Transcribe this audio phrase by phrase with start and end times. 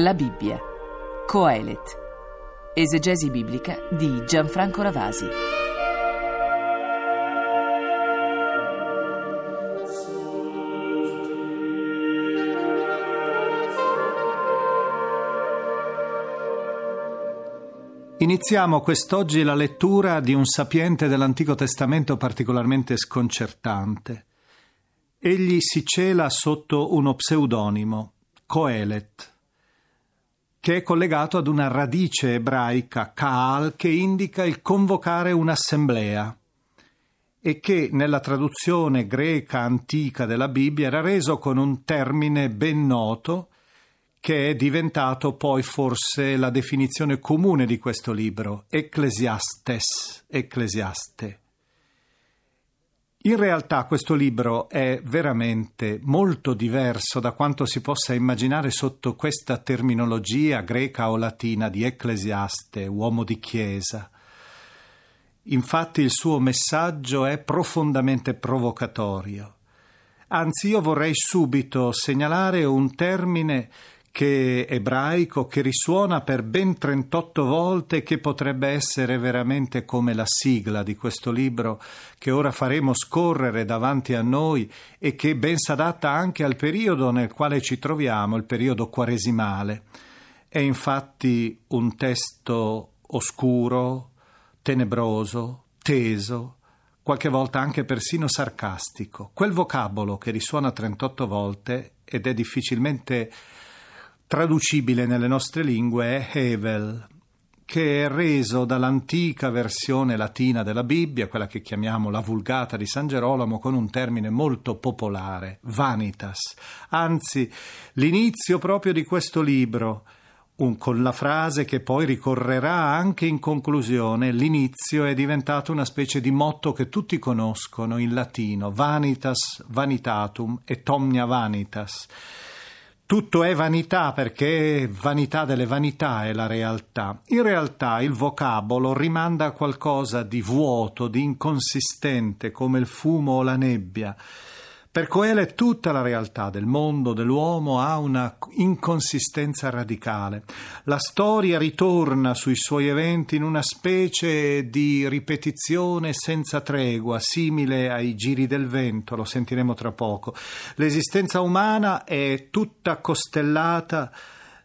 [0.00, 0.60] La Bibbia.
[1.26, 1.98] Coelet.
[2.72, 5.26] Esegesi biblica di Gianfranco Ravasi.
[18.18, 24.26] Iniziamo quest'oggi la lettura di un sapiente dell'Antico Testamento particolarmente sconcertante.
[25.18, 28.12] Egli si cela sotto uno pseudonimo,
[28.46, 29.37] Coelet
[30.60, 36.36] che è collegato ad una radice ebraica, Kaal, che indica il convocare un'assemblea
[37.40, 43.48] e che nella traduzione greca antica della Bibbia era reso con un termine ben noto
[44.20, 51.40] che è diventato poi forse la definizione comune di questo libro, Ecclesiastes, Ecclesiaste.
[53.22, 59.58] In realtà questo libro è veramente molto diverso da quanto si possa immaginare sotto questa
[59.58, 64.08] terminologia greca o latina di ecclesiaste, uomo di chiesa.
[65.50, 69.54] Infatti il suo messaggio è profondamente provocatorio.
[70.28, 73.68] Anzi, io vorrei subito segnalare un termine
[74.18, 80.82] che ebraico che risuona per ben 38 volte che potrebbe essere veramente come la sigla
[80.82, 81.80] di questo libro
[82.18, 87.32] che ora faremo scorrere davanti a noi e che ben s'adatta anche al periodo nel
[87.32, 89.82] quale ci troviamo, il periodo quaresimale.
[90.48, 94.10] È infatti un testo oscuro,
[94.62, 96.56] tenebroso, teso,
[97.04, 99.30] qualche volta anche persino sarcastico.
[99.32, 103.30] Quel vocabolo che risuona 38 volte ed è difficilmente
[104.28, 107.06] traducibile nelle nostre lingue è Hevel,
[107.64, 113.06] che è reso dall'antica versione latina della Bibbia, quella che chiamiamo la Vulgata di San
[113.06, 116.54] Gerolamo, con un termine molto popolare, vanitas.
[116.90, 117.50] Anzi,
[117.94, 120.04] l'inizio proprio di questo libro,
[120.56, 126.20] un, con la frase che poi ricorrerà anche in conclusione, l'inizio è diventato una specie
[126.20, 132.06] di motto che tutti conoscono in latino, vanitas vanitatum et omnia vanitas
[133.08, 137.18] tutto è vanità perché vanità delle vanità è la realtà.
[137.28, 143.42] In realtà il vocabolo rimanda a qualcosa di vuoto, di inconsistente, come il fumo o
[143.42, 144.14] la nebbia.
[144.90, 150.44] Per Coele tutta la realtà del mondo, dell'uomo, ha una inconsistenza radicale.
[150.84, 158.14] La storia ritorna sui suoi eventi in una specie di ripetizione senza tregua, simile ai
[158.14, 160.34] giri del vento, lo sentiremo tra poco.
[160.76, 164.10] L'esistenza umana è tutta costellata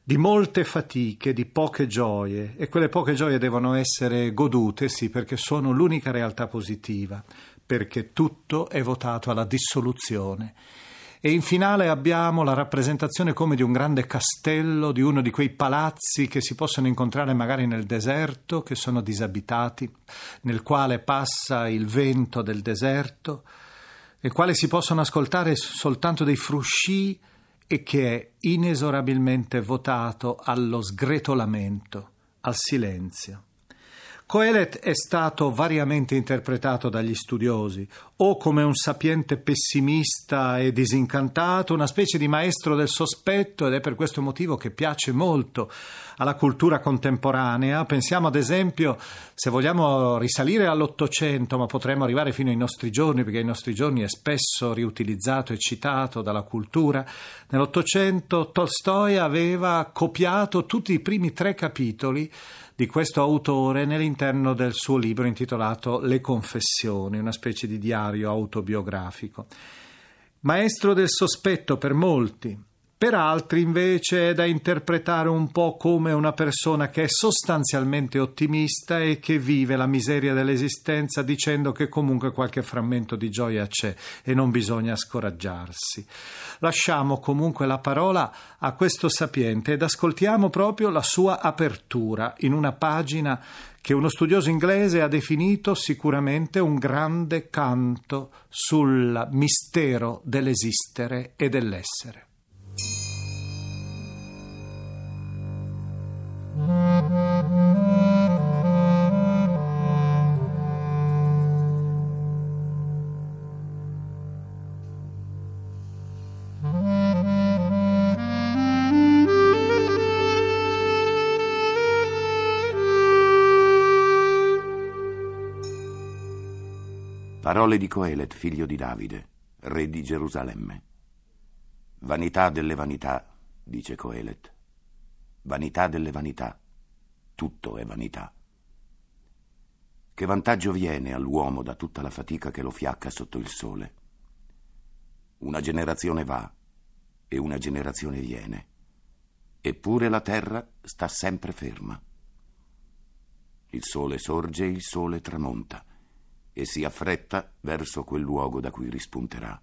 [0.06, 5.38] di molte fatiche, di poche gioie, e quelle poche gioie devono essere godute, sì, perché
[5.38, 7.24] sono l'unica realtà positiva
[7.66, 10.54] perché tutto è votato alla dissoluzione.
[11.26, 15.52] E in finale abbiamo la rappresentazione come di un grande castello, di uno di quei
[15.52, 19.90] palazzi che si possono incontrare magari nel deserto, che sono disabitati,
[20.42, 23.44] nel quale passa il vento del deserto,
[24.20, 27.18] nel quale si possono ascoltare soltanto dei frusci
[27.68, 32.10] e che è inesorabilmente votato allo sgretolamento,
[32.42, 33.44] al silenzio.
[34.34, 41.86] Coelet è stato variamente interpretato dagli studiosi, o come un sapiente pessimista e disincantato, una
[41.86, 45.70] specie di maestro del sospetto, ed è per questo motivo che piace molto
[46.18, 47.86] alla cultura contemporanea.
[47.86, 48.98] Pensiamo ad esempio,
[49.36, 54.02] se vogliamo risalire all'Ottocento, ma potremmo arrivare fino ai nostri giorni, perché ai nostri giorni
[54.02, 57.06] è spesso riutilizzato e citato dalla cultura.
[57.50, 62.32] Nell'Ottocento Tolstoi aveva copiato tutti i primi tre capitoli
[62.76, 69.46] di questo autore nell'interno del suo libro intitolato Le confessioni, una specie di diario autobiografico.
[70.42, 72.58] Maestro del sospetto per molti,
[73.04, 79.02] per altri invece è da interpretare un po' come una persona che è sostanzialmente ottimista
[79.02, 83.94] e che vive la miseria dell'esistenza dicendo che comunque qualche frammento di gioia c'è
[84.24, 86.06] e non bisogna scoraggiarsi.
[86.60, 92.72] Lasciamo comunque la parola a questo sapiente ed ascoltiamo proprio la sua apertura in una
[92.72, 93.38] pagina
[93.82, 102.28] che uno studioso inglese ha definito sicuramente un grande canto sul mistero dell'esistere e dell'essere.
[127.44, 129.28] Parole di Coelet, figlio di Davide,
[129.64, 130.84] re di Gerusalemme.
[132.00, 134.54] Vanità delle vanità, dice Coelet.
[135.42, 136.58] vanità delle vanità,
[137.36, 138.34] tutto è vanità.
[140.14, 143.94] Che vantaggio viene all'uomo da tutta la fatica che lo fiacca sotto il sole?
[145.40, 146.50] Una generazione va
[147.28, 148.68] e una generazione viene,
[149.60, 152.02] eppure la terra sta sempre ferma.
[153.72, 155.84] Il sole sorge e il sole tramonta
[156.54, 159.60] e si affretta verso quel luogo da cui rispunterà.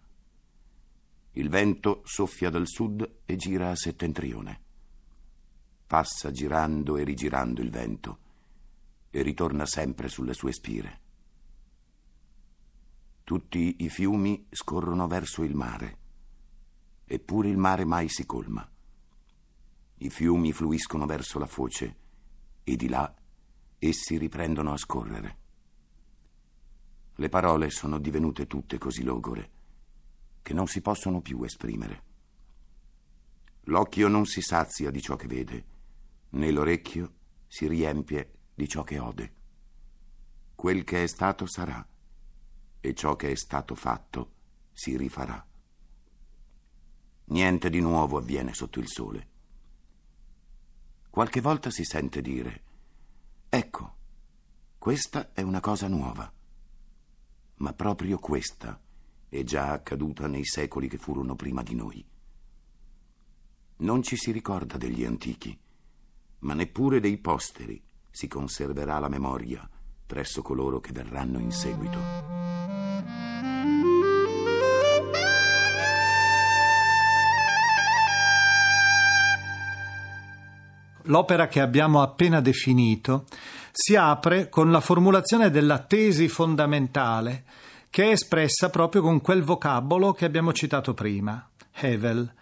[1.32, 4.62] Il vento soffia dal sud e gira a settentrione.
[5.86, 8.18] Passa girando e rigirando il vento
[9.10, 11.00] e ritorna sempre sulle sue spire.
[13.22, 15.98] Tutti i fiumi scorrono verso il mare,
[17.04, 18.68] eppure il mare mai si colma.
[19.98, 21.96] I fiumi fluiscono verso la foce
[22.64, 23.14] e di là
[23.78, 25.39] essi riprendono a scorrere.
[27.20, 29.50] Le parole sono divenute tutte così logore
[30.40, 32.02] che non si possono più esprimere.
[33.64, 35.64] L'occhio non si sazia di ciò che vede,
[36.30, 37.12] né l'orecchio
[37.46, 39.34] si riempie di ciò che ode.
[40.54, 41.86] Quel che è stato sarà,
[42.80, 44.32] e ciò che è stato fatto
[44.72, 45.46] si rifarà.
[47.24, 49.28] Niente di nuovo avviene sotto il sole.
[51.10, 52.62] Qualche volta si sente dire,
[53.50, 53.96] ecco,
[54.78, 56.32] questa è una cosa nuova,
[57.60, 58.80] ma proprio questa
[59.28, 62.04] è già accaduta nei secoli che furono prima di noi.
[63.76, 65.56] Non ci si ricorda degli antichi,
[66.40, 69.68] ma neppure dei posteri si conserverà la memoria
[70.06, 71.98] presso coloro che verranno in seguito.
[81.04, 83.26] L'opera che abbiamo appena definito
[83.70, 87.44] si apre con la formulazione della tesi fondamentale
[87.90, 92.32] che è espressa proprio con quel vocabolo che abbiamo citato prima, Hevel,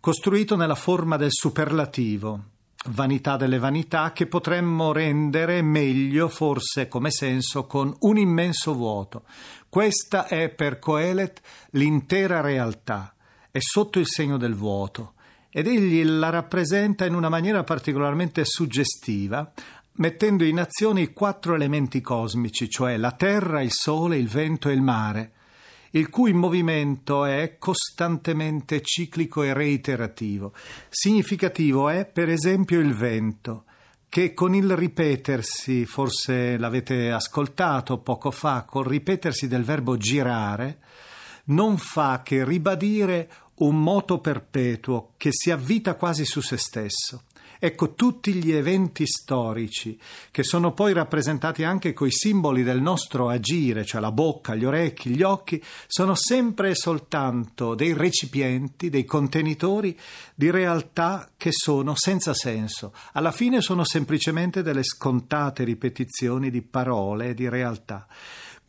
[0.00, 2.44] costruito nella forma del superlativo,
[2.86, 9.22] vanità delle vanità, che potremmo rendere meglio, forse come senso, con un immenso vuoto.
[9.68, 11.40] Questa è per Coelet
[11.70, 13.14] l'intera realtà,
[13.52, 15.14] è sotto il segno del vuoto
[15.52, 19.52] ed egli la rappresenta in una maniera particolarmente suggestiva,
[20.00, 24.72] mettendo in azione i quattro elementi cosmici, cioè la terra, il sole, il vento e
[24.72, 25.32] il mare,
[25.92, 30.52] il cui movimento è costantemente ciclico e reiterativo.
[30.88, 33.64] Significativo è, per esempio, il vento,
[34.08, 40.78] che con il ripetersi, forse l'avete ascoltato poco fa, col ripetersi del verbo girare,
[41.46, 47.24] non fa che ribadire un moto perpetuo che si avvita quasi su se stesso.
[47.62, 49.98] Ecco, tutti gli eventi storici,
[50.30, 55.10] che sono poi rappresentati anche coi simboli del nostro agire, cioè la bocca, gli orecchi,
[55.10, 59.94] gli occhi, sono sempre e soltanto dei recipienti, dei contenitori
[60.34, 62.94] di realtà che sono senza senso.
[63.12, 68.06] Alla fine sono semplicemente delle scontate ripetizioni di parole e di realtà.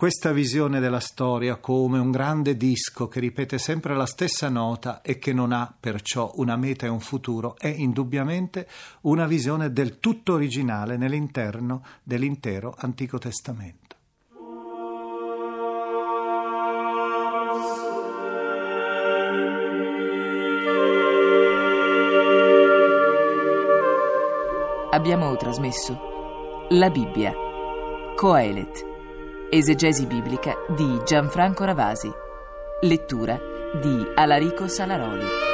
[0.01, 5.19] Questa visione della storia come un grande disco che ripete sempre la stessa nota e
[5.19, 8.67] che non ha perciò una meta e un futuro è indubbiamente
[9.01, 13.95] una visione del tutto originale nell'interno dell'intero Antico Testamento.
[24.89, 27.33] Abbiamo trasmesso La Bibbia,
[28.15, 28.89] Coelet
[29.53, 32.09] Esegesi biblica di Gianfranco Ravasi.
[32.83, 33.37] Lettura
[33.81, 35.50] di Alarico Salaroli.